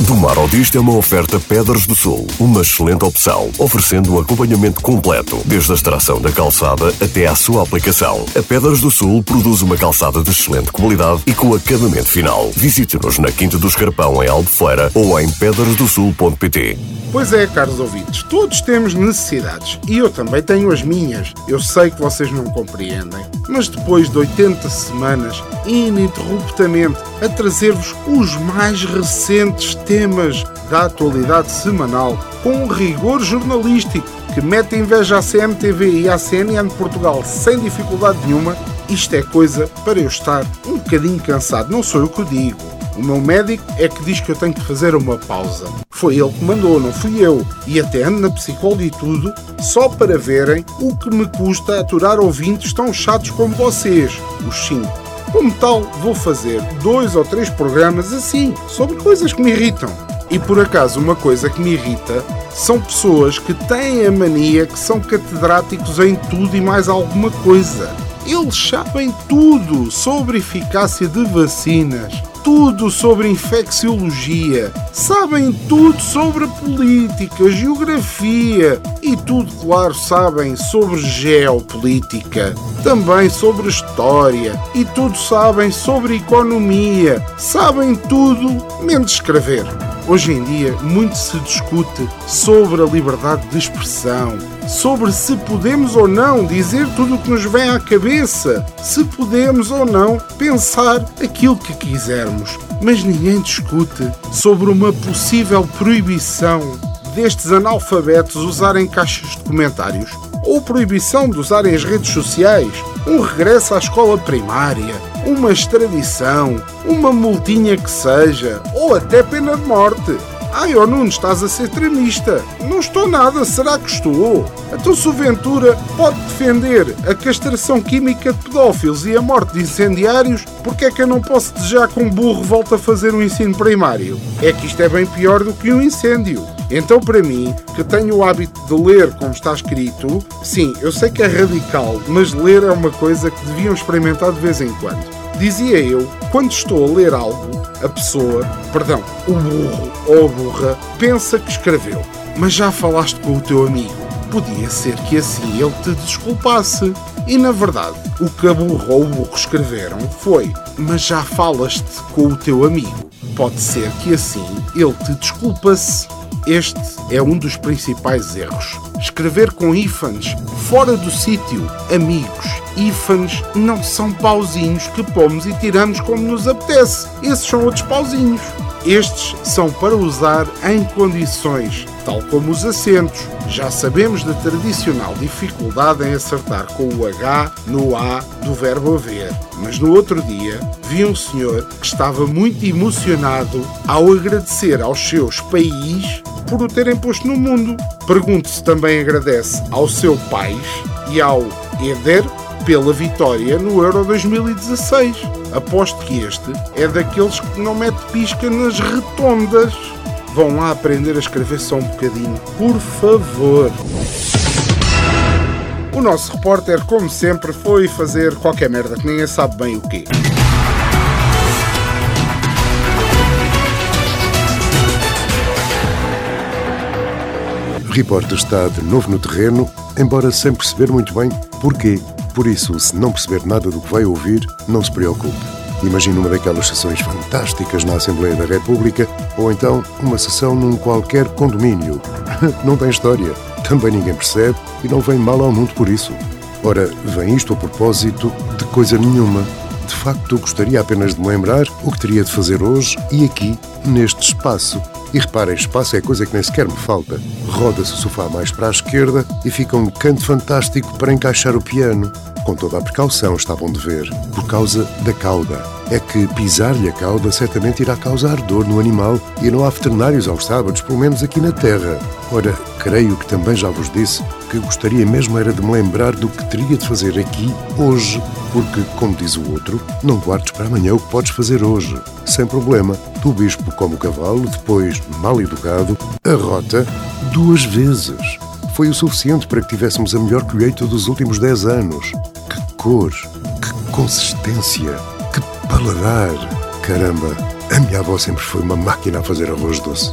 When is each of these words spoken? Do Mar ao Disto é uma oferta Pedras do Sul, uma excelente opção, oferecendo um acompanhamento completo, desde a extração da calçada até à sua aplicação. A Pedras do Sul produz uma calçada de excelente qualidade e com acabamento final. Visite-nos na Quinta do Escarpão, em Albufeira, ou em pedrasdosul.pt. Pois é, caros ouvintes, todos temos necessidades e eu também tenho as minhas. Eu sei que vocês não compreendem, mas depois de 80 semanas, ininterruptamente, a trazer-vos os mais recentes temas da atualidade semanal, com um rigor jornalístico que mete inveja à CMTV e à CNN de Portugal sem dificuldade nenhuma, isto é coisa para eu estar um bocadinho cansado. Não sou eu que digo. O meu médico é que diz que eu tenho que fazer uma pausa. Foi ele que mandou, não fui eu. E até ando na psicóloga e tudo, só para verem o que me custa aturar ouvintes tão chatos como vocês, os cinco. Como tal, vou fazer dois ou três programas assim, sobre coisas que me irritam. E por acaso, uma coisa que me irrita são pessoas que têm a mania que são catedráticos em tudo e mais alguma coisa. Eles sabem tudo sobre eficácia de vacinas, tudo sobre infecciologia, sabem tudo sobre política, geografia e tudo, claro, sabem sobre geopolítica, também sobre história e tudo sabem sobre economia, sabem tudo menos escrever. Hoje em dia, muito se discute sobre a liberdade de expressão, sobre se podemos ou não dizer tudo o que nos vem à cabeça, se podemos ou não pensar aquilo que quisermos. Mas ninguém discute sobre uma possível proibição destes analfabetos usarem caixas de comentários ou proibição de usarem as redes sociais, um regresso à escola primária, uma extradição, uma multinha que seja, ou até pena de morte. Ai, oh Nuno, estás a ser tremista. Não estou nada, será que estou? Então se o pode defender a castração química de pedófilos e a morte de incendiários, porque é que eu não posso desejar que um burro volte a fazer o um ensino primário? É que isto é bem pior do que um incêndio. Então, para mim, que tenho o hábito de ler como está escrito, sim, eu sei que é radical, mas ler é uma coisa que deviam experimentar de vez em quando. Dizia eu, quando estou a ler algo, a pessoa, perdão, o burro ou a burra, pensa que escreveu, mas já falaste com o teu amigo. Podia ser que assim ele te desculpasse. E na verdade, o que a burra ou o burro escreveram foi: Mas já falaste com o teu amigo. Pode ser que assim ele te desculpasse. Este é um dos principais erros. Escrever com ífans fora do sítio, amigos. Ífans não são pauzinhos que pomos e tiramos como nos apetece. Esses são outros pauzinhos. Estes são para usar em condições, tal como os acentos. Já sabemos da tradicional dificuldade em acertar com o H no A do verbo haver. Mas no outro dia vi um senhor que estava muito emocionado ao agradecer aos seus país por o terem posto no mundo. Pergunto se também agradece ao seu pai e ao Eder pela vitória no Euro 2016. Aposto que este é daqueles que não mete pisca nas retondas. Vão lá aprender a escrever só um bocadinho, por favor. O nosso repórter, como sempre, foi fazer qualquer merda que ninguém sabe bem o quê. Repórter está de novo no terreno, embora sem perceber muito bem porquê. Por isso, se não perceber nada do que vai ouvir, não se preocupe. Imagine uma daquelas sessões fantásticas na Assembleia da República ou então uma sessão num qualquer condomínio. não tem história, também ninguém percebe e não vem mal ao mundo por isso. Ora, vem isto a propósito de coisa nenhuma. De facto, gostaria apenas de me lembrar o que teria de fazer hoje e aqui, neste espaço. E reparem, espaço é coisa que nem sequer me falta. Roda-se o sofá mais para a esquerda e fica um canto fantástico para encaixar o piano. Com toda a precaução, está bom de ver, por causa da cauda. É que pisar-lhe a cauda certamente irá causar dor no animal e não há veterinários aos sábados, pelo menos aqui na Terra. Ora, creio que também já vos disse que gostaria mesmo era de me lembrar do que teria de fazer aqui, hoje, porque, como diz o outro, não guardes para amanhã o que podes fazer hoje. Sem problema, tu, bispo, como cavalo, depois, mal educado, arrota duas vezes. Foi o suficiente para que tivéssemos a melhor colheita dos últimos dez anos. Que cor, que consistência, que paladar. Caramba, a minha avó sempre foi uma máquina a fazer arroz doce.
Do 0.00 0.16
Mar 0.16 0.36
ao 0.36 0.48
Disto 0.48 0.76
é 0.76 0.80
uma 0.80 0.96
oferta 0.96 1.38
Pedras 1.38 1.86
do 1.86 1.94
Sul, 1.94 2.26
uma 2.40 2.62
excelente 2.62 3.04
opção, 3.04 3.48
oferecendo 3.58 4.12
um 4.12 4.18
acompanhamento 4.18 4.80
completo, 4.80 5.40
desde 5.44 5.70
a 5.70 5.74
extração 5.76 6.20
da 6.20 6.32
calçada 6.32 6.92
até 7.00 7.28
à 7.28 7.34
sua 7.36 7.62
aplicação. 7.62 8.26
A 8.36 8.42
Pedras 8.42 8.80
do 8.80 8.90
Sul 8.90 9.22
produz 9.22 9.62
uma 9.62 9.76
calçada 9.76 10.20
de 10.20 10.30
excelente 10.30 10.72
qualidade 10.72 11.22
e 11.28 11.32
com 11.32 11.54
acabamento 11.54 12.08
final. 12.08 12.50
Visite-nos 12.56 13.20
na 13.20 13.30
Quinta 13.30 13.56
do 13.56 13.68
Escarpão, 13.68 14.20
em 14.20 14.28
Albufeira, 14.28 14.90
ou 14.94 15.18
em 15.18 15.30
pedrasdosul.pt. 15.30 16.76
Pois 17.12 17.32
é, 17.32 17.46
caros 17.46 17.78
ouvintes, 17.78 18.24
todos 18.24 18.60
temos 18.60 18.92
necessidades 18.92 19.78
e 19.86 19.98
eu 19.98 20.10
também 20.10 20.42
tenho 20.42 20.72
as 20.72 20.82
minhas. 20.82 21.32
Eu 21.46 21.60
sei 21.60 21.88
que 21.88 22.00
vocês 22.00 22.32
não 22.32 22.46
compreendem, 22.46 23.24
mas 23.48 23.68
depois 23.68 24.10
de 24.10 24.18
80 24.18 24.68
semanas, 24.68 25.40
ininterruptamente, 25.64 26.98
a 27.22 27.28
trazer-vos 27.28 27.94
os 28.08 28.34
mais 28.38 28.82
recentes 28.82 29.76
temas 29.84 30.44
da 30.70 30.86
atualidade 30.86 31.50
semanal, 31.50 32.18
com 32.42 32.64
um 32.64 32.66
rigor 32.66 33.20
jornalístico 33.20 34.06
que 34.34 34.40
mete 34.40 34.74
inveja 34.74 35.18
à 35.18 35.22
CMTV 35.22 36.00
e 36.00 36.08
à 36.08 36.18
CNN 36.18 36.68
de 36.68 36.74
Portugal 36.74 37.22
sem 37.24 37.58
dificuldade 37.60 38.18
nenhuma, 38.26 38.56
isto 38.88 39.14
é 39.14 39.22
coisa 39.22 39.68
para 39.84 40.00
eu 40.00 40.08
estar 40.08 40.44
um 40.66 40.78
bocadinho 40.78 41.20
cansado. 41.20 41.70
Não 41.70 41.82
sou 41.82 42.00
eu 42.00 42.08
que 42.08 42.24
digo. 42.24 42.58
O 42.96 43.02
meu 43.02 43.20
médico 43.20 43.64
é 43.78 43.88
que 43.88 44.04
diz 44.04 44.20
que 44.20 44.30
eu 44.30 44.36
tenho 44.36 44.54
que 44.54 44.60
fazer 44.60 44.94
uma 44.94 45.18
pausa. 45.18 45.66
Foi 45.90 46.16
ele 46.16 46.32
que 46.32 46.44
mandou, 46.44 46.80
não 46.80 46.92
fui 46.92 47.24
eu. 47.24 47.44
E 47.66 47.80
até 47.80 48.04
ando 48.04 48.20
na 48.20 48.30
psicóloga 48.30 48.84
e 48.84 48.90
tudo, 48.90 49.32
só 49.60 49.88
para 49.88 50.18
verem 50.18 50.64
o 50.80 50.96
que 50.96 51.10
me 51.10 51.26
custa 51.26 51.80
aturar 51.80 52.20
ouvintes 52.20 52.72
tão 52.72 52.92
chatos 52.92 53.30
como 53.30 53.54
vocês, 53.54 54.12
os 54.46 54.66
cinco. 54.66 55.03
Como 55.34 55.50
tal, 55.50 55.82
vou 56.00 56.14
fazer 56.14 56.62
dois 56.80 57.16
ou 57.16 57.24
três 57.24 57.50
programas 57.50 58.12
assim, 58.12 58.54
sobre 58.68 58.94
coisas 58.94 59.32
que 59.32 59.42
me 59.42 59.50
irritam. 59.50 59.90
E 60.30 60.38
por 60.38 60.60
acaso, 60.60 61.00
uma 61.00 61.16
coisa 61.16 61.50
que 61.50 61.60
me 61.60 61.72
irrita 61.72 62.24
são 62.52 62.80
pessoas 62.80 63.36
que 63.36 63.52
têm 63.52 64.06
a 64.06 64.12
mania 64.12 64.64
que 64.64 64.78
são 64.78 65.00
catedráticos 65.00 65.98
em 65.98 66.14
tudo 66.14 66.56
e 66.56 66.60
mais 66.60 66.88
alguma 66.88 67.32
coisa. 67.32 67.92
Eles 68.24 68.56
sabem 68.56 69.12
tudo 69.28 69.90
sobre 69.90 70.38
eficácia 70.38 71.08
de 71.08 71.24
vacinas, 71.24 72.14
tudo 72.44 72.88
sobre 72.88 73.28
infecciologia, 73.28 74.72
sabem 74.92 75.52
tudo 75.68 76.00
sobre 76.00 76.46
política, 76.46 77.50
geografia 77.50 78.80
e 79.04 79.14
tudo, 79.18 79.52
claro, 79.60 79.94
sabem 79.94 80.56
sobre 80.56 80.98
geopolítica, 80.98 82.54
também 82.82 83.28
sobre 83.28 83.68
história 83.68 84.58
e 84.74 84.82
tudo 84.82 85.16
sabem 85.18 85.70
sobre 85.70 86.16
economia, 86.16 87.22
sabem 87.36 87.94
tudo 87.94 88.82
menos 88.82 89.12
escrever. 89.12 89.66
Hoje 90.08 90.32
em 90.32 90.42
dia, 90.44 90.72
muito 90.82 91.16
se 91.16 91.38
discute 91.40 92.08
sobre 92.26 92.82
a 92.82 92.86
liberdade 92.86 93.46
de 93.48 93.58
expressão, 93.58 94.38
sobre 94.66 95.12
se 95.12 95.36
podemos 95.36 95.96
ou 95.96 96.08
não 96.08 96.44
dizer 96.44 96.86
tudo 96.96 97.14
o 97.14 97.18
que 97.18 97.30
nos 97.30 97.44
vem 97.44 97.68
à 97.68 97.80
cabeça, 97.80 98.64
se 98.82 99.04
podemos 99.04 99.70
ou 99.70 99.84
não 99.84 100.18
pensar 100.38 100.96
aquilo 101.22 101.56
que 101.56 101.74
quisermos. 101.74 102.58
Mas 102.82 103.02
ninguém 103.02 103.40
discute 103.40 104.10
sobre 104.32 104.70
uma 104.70 104.92
possível 104.92 105.66
proibição 105.78 106.60
destes 107.14 107.52
analfabetos 107.52 108.36
usarem 108.36 108.86
caixas 108.86 109.30
de 109.30 109.44
comentários 109.44 110.10
ou 110.44 110.60
proibição 110.60 111.28
de 111.28 111.38
usarem 111.38 111.74
as 111.74 111.84
redes 111.84 112.10
sociais, 112.10 112.72
um 113.06 113.20
regresso 113.20 113.74
à 113.74 113.78
escola 113.78 114.18
primária, 114.18 114.94
uma 115.26 115.52
extradição, 115.52 116.62
uma 116.84 117.12
multinha 117.12 117.76
que 117.76 117.90
seja, 117.90 118.60
ou 118.74 118.94
até 118.94 119.22
pena 119.22 119.56
de 119.56 119.66
morte. 119.66 120.16
Ai, 120.52 120.76
oh 120.76 120.86
Nuno, 120.86 121.08
estás 121.08 121.42
a 121.42 121.48
ser 121.48 121.68
tremista. 121.68 122.40
Não 122.68 122.78
estou 122.78 123.08
nada, 123.08 123.44
será 123.44 123.76
que 123.76 123.90
estou? 123.90 124.48
Então 124.72 124.94
se 124.94 125.08
o 125.08 125.14
pode 125.96 126.20
defender 126.20 126.94
a 127.08 127.14
castração 127.14 127.80
química 127.80 128.32
de 128.32 128.38
pedófilos 128.38 129.04
e 129.04 129.16
a 129.16 129.22
morte 129.22 129.54
de 129.54 129.62
incendiários, 129.62 130.44
porque 130.62 130.84
é 130.84 130.90
que 130.92 131.02
eu 131.02 131.08
não 131.08 131.20
posso 131.20 131.52
desejar 131.54 131.88
que 131.88 131.98
um 131.98 132.08
burro 132.08 132.44
volte 132.44 132.74
a 132.74 132.78
fazer 132.78 133.12
o 133.14 133.16
um 133.16 133.22
ensino 133.22 133.56
primário? 133.56 134.20
É 134.40 134.52
que 134.52 134.66
isto 134.66 134.80
é 134.80 134.88
bem 134.88 135.06
pior 135.06 135.42
do 135.42 135.52
que 135.52 135.72
um 135.72 135.82
incêndio. 135.82 136.46
Então, 136.70 137.00
para 137.00 137.22
mim, 137.22 137.54
que 137.74 137.84
tenho 137.84 138.16
o 138.16 138.24
hábito 138.24 138.60
de 138.66 138.82
ler 138.82 139.12
como 139.14 139.32
está 139.32 139.52
escrito, 139.52 140.24
sim, 140.42 140.72
eu 140.80 140.90
sei 140.90 141.10
que 141.10 141.22
é 141.22 141.26
radical, 141.26 142.00
mas 142.08 142.32
ler 142.32 142.62
é 142.62 142.72
uma 142.72 142.90
coisa 142.90 143.30
que 143.30 143.46
deviam 143.46 143.74
experimentar 143.74 144.32
de 144.32 144.40
vez 144.40 144.60
em 144.60 144.72
quando. 144.74 145.04
Dizia 145.38 145.78
eu, 145.78 146.08
quando 146.30 146.52
estou 146.52 146.84
a 146.84 146.96
ler 146.96 147.12
algo, 147.12 147.60
a 147.82 147.88
pessoa, 147.88 148.44
perdão, 148.72 149.02
o 149.26 149.32
burro 149.32 149.92
ou 150.06 150.26
a 150.26 150.28
burra, 150.28 150.78
pensa 150.98 151.38
que 151.38 151.50
escreveu, 151.50 152.00
mas 152.36 152.52
já 152.52 152.70
falaste 152.70 153.18
com 153.20 153.36
o 153.36 153.40
teu 153.40 153.66
amigo. 153.66 154.04
Podia 154.30 154.70
ser 154.70 154.96
que 155.02 155.18
assim 155.18 155.60
ele 155.60 155.72
te 155.82 155.90
desculpasse. 156.02 156.92
E 157.26 157.38
na 157.38 157.52
verdade, 157.52 157.96
o 158.20 158.28
que 158.28 158.48
a 158.48 158.54
burra 158.54 158.92
ou 158.92 159.02
o 159.02 159.06
burro 159.06 159.34
escreveram 159.34 159.98
foi: 160.00 160.52
Mas 160.76 161.02
já 161.02 161.22
falaste 161.22 162.02
com 162.12 162.28
o 162.28 162.36
teu 162.36 162.64
amigo. 162.64 163.10
Pode 163.36 163.60
ser 163.60 163.90
que 164.02 164.14
assim 164.14 164.44
ele 164.74 164.92
te 165.04 165.14
desculpasse. 165.14 166.08
Este 166.46 166.78
é 167.10 167.22
um 167.22 167.38
dos 167.38 167.56
principais 167.56 168.36
erros. 168.36 168.78
Escrever 169.00 169.50
com 169.52 169.74
ífans 169.74 170.36
fora 170.68 170.94
do 170.94 171.10
sítio, 171.10 171.66
amigos. 171.94 172.46
Ífans 172.76 173.42
não 173.54 173.82
são 173.82 174.12
pauzinhos 174.12 174.86
que 174.88 175.02
pomos 175.02 175.46
e 175.46 175.54
tiramos 175.54 176.00
como 176.00 176.20
nos 176.20 176.46
apetece. 176.46 177.08
Esses 177.22 177.46
são 177.46 177.64
outros 177.64 177.82
pauzinhos. 177.82 178.42
Estes 178.84 179.34
são 179.42 179.70
para 179.70 179.96
usar 179.96 180.46
em 180.68 180.84
condições, 180.84 181.86
tal 182.04 182.22
como 182.24 182.50
os 182.50 182.66
acentos. 182.66 183.26
Já 183.48 183.70
sabemos 183.70 184.22
da 184.24 184.34
tradicional 184.34 185.14
dificuldade 185.14 186.04
em 186.04 186.12
acertar 186.12 186.66
com 186.74 186.88
o 186.88 187.06
H 187.06 187.52
no 187.66 187.96
A 187.96 188.20
do 188.44 188.52
verbo 188.52 188.96
haver. 188.96 189.32
Mas 189.62 189.78
no 189.78 189.94
outro 189.94 190.20
dia 190.22 190.60
vi 190.90 191.06
um 191.06 191.16
senhor 191.16 191.66
que 191.80 191.86
estava 191.86 192.26
muito 192.26 192.62
emocionado 192.66 193.66
ao 193.88 194.12
agradecer 194.12 194.82
aos 194.82 194.98
seus 194.98 195.40
país 195.40 196.22
por 196.48 196.62
o 196.62 196.68
terem 196.68 196.96
posto 196.96 197.26
no 197.26 197.36
mundo. 197.36 197.76
Pergunto 198.06 198.48
se 198.48 198.62
também 198.62 199.00
agradece 199.00 199.62
ao 199.70 199.88
seu 199.88 200.16
pai 200.30 200.56
e 201.10 201.20
ao 201.20 201.42
Eder 201.82 202.24
pela 202.64 202.92
vitória 202.92 203.58
no 203.58 203.82
Euro 203.82 204.04
2016. 204.04 205.16
Aposto 205.52 205.98
que 206.04 206.20
este 206.20 206.52
é 206.76 206.88
daqueles 206.88 207.40
que 207.40 207.60
não 207.60 207.74
mete 207.74 208.00
pisca 208.12 208.48
nas 208.48 208.78
retondas. 208.78 209.74
Vão 210.34 210.56
lá 210.56 210.70
aprender 210.70 211.14
a 211.16 211.20
escrever 211.20 211.60
só 211.60 211.76
um 211.76 211.82
bocadinho, 211.82 212.40
por 212.58 212.78
favor. 212.80 213.70
O 215.92 216.00
nosso 216.00 216.32
repórter, 216.32 216.84
como 216.86 217.08
sempre, 217.08 217.52
foi 217.52 217.86
fazer 217.86 218.34
qualquer 218.36 218.68
merda 218.68 218.96
que 218.96 219.06
ninguém 219.06 219.26
sabe 219.28 219.56
bem 219.56 219.76
o 219.76 219.80
quê. 219.80 220.04
Repórter 227.94 228.36
está 228.36 228.66
de 228.66 228.82
novo 228.82 229.08
no 229.08 229.20
terreno, 229.20 229.70
embora 229.96 230.32
sem 230.32 230.52
perceber 230.52 230.90
muito 230.90 231.14
bem 231.14 231.30
porquê. 231.60 232.00
Por 232.34 232.44
isso, 232.44 232.78
se 232.80 232.96
não 232.96 233.12
perceber 233.12 233.46
nada 233.46 233.70
do 233.70 233.80
que 233.80 233.92
vai 233.92 234.04
ouvir, 234.04 234.44
não 234.66 234.82
se 234.82 234.90
preocupe. 234.90 235.32
Imagine 235.84 236.18
uma 236.18 236.28
daquelas 236.28 236.66
sessões 236.66 237.00
fantásticas 237.00 237.84
na 237.84 237.94
Assembleia 237.94 238.34
da 238.34 238.46
República 238.46 239.06
ou 239.38 239.52
então 239.52 239.84
uma 240.00 240.18
sessão 240.18 240.56
num 240.56 240.76
qualquer 240.76 241.28
condomínio. 241.34 242.02
não 242.64 242.76
tem 242.76 242.90
história, 242.90 243.32
também 243.68 243.92
ninguém 243.92 244.14
percebe 244.14 244.58
e 244.82 244.88
não 244.88 245.00
vem 245.00 245.16
mal 245.16 245.40
ao 245.40 245.52
mundo 245.52 245.72
por 245.74 245.88
isso. 245.88 246.12
Ora, 246.64 246.90
vem 247.04 247.36
isto 247.36 247.52
a 247.52 247.56
propósito 247.56 248.32
de 248.58 248.64
coisa 248.66 248.98
nenhuma. 248.98 249.44
De 249.86 249.94
facto, 249.94 250.38
gostaria 250.38 250.80
apenas 250.80 251.14
de 251.14 251.20
me 251.20 251.28
lembrar 251.28 251.66
o 251.84 251.92
que 251.92 252.00
teria 252.00 252.24
de 252.24 252.32
fazer 252.32 252.60
hoje 252.60 252.96
e 253.12 253.24
aqui, 253.24 253.56
neste 253.84 254.32
espaço. 254.32 254.82
E 255.14 255.18
reparem, 255.20 255.54
espaço 255.54 255.96
é 255.96 256.00
coisa 256.00 256.26
que 256.26 256.34
nem 256.34 256.42
sequer 256.42 256.66
me 256.66 256.76
falta. 256.76 257.20
Roda-se 257.46 257.92
o 257.92 257.96
sofá 257.96 258.28
mais 258.28 258.50
para 258.50 258.66
a 258.66 258.70
esquerda 258.72 259.24
e 259.44 259.50
fica 259.50 259.76
um 259.76 259.86
canto 259.86 260.24
fantástico 260.24 260.98
para 260.98 261.12
encaixar 261.12 261.54
o 261.54 261.62
piano. 261.62 262.12
Com 262.44 262.56
toda 262.56 262.78
a 262.78 262.82
precaução, 262.82 263.36
está 263.36 263.54
bom 263.54 263.70
de 263.70 263.78
ver, 263.78 264.10
por 264.34 264.44
causa 264.48 264.82
da 265.04 265.12
cauda. 265.12 265.62
É 265.88 266.00
que 266.00 266.26
pisar-lhe 266.34 266.88
a 266.88 266.92
cauda 266.92 267.30
certamente 267.30 267.80
irá 267.80 267.94
causar 267.94 268.40
dor 268.42 268.66
no 268.66 268.80
animal 268.80 269.20
e 269.40 269.52
não 269.52 269.64
há 269.64 269.70
veterinários 269.70 270.26
aos 270.26 270.46
sábados, 270.46 270.80
pelo 270.80 270.98
menos 270.98 271.22
aqui 271.22 271.40
na 271.40 271.52
Terra. 271.52 271.96
Ora, 272.32 272.52
creio 272.80 273.16
que 273.16 273.26
também 273.26 273.54
já 273.54 273.70
vos 273.70 273.88
disse 273.90 274.20
que 274.50 274.58
gostaria 274.58 275.06
mesmo 275.06 275.38
era 275.38 275.52
de 275.52 275.62
me 275.62 275.70
lembrar 275.70 276.16
do 276.16 276.28
que 276.28 276.44
teria 276.50 276.76
de 276.76 276.88
fazer 276.88 277.16
aqui, 277.20 277.54
hoje, 277.78 278.20
porque, 278.52 278.82
como 278.98 279.14
diz 279.14 279.36
o 279.36 279.52
outro, 279.52 279.80
não 280.02 280.16
guardes 280.16 280.50
para 280.50 280.66
amanhã 280.66 280.92
o 280.94 280.98
que 280.98 281.10
podes 281.10 281.30
fazer 281.30 281.62
hoje. 281.62 281.96
Sem 282.26 282.46
problema, 282.46 282.96
tu, 283.24 283.32
bispo, 283.32 283.74
como 283.76 283.96
cavalo, 283.96 284.46
depois, 284.46 285.02
mal 285.20 285.40
educado, 285.40 285.96
arrota 286.22 286.86
duas 287.32 287.64
vezes. 287.64 288.20
Foi 288.74 288.86
o 288.90 288.92
suficiente 288.92 289.46
para 289.46 289.62
que 289.62 289.68
tivéssemos 289.68 290.14
a 290.14 290.20
melhor 290.20 290.44
colheita 290.44 290.84
dos 290.84 291.08
últimos 291.08 291.38
dez 291.38 291.64
anos. 291.64 292.12
Que 292.50 292.74
cor, 292.74 293.10
que 293.62 293.92
consistência, 293.92 294.94
que 295.32 295.40
paladar. 295.68 296.34
Caramba, 296.82 297.34
a 297.74 297.80
minha 297.80 298.00
avó 298.00 298.18
sempre 298.18 298.42
foi 298.42 298.60
uma 298.60 298.76
máquina 298.76 299.20
a 299.20 299.22
fazer 299.22 299.50
arroz 299.50 299.80
doce. 299.80 300.12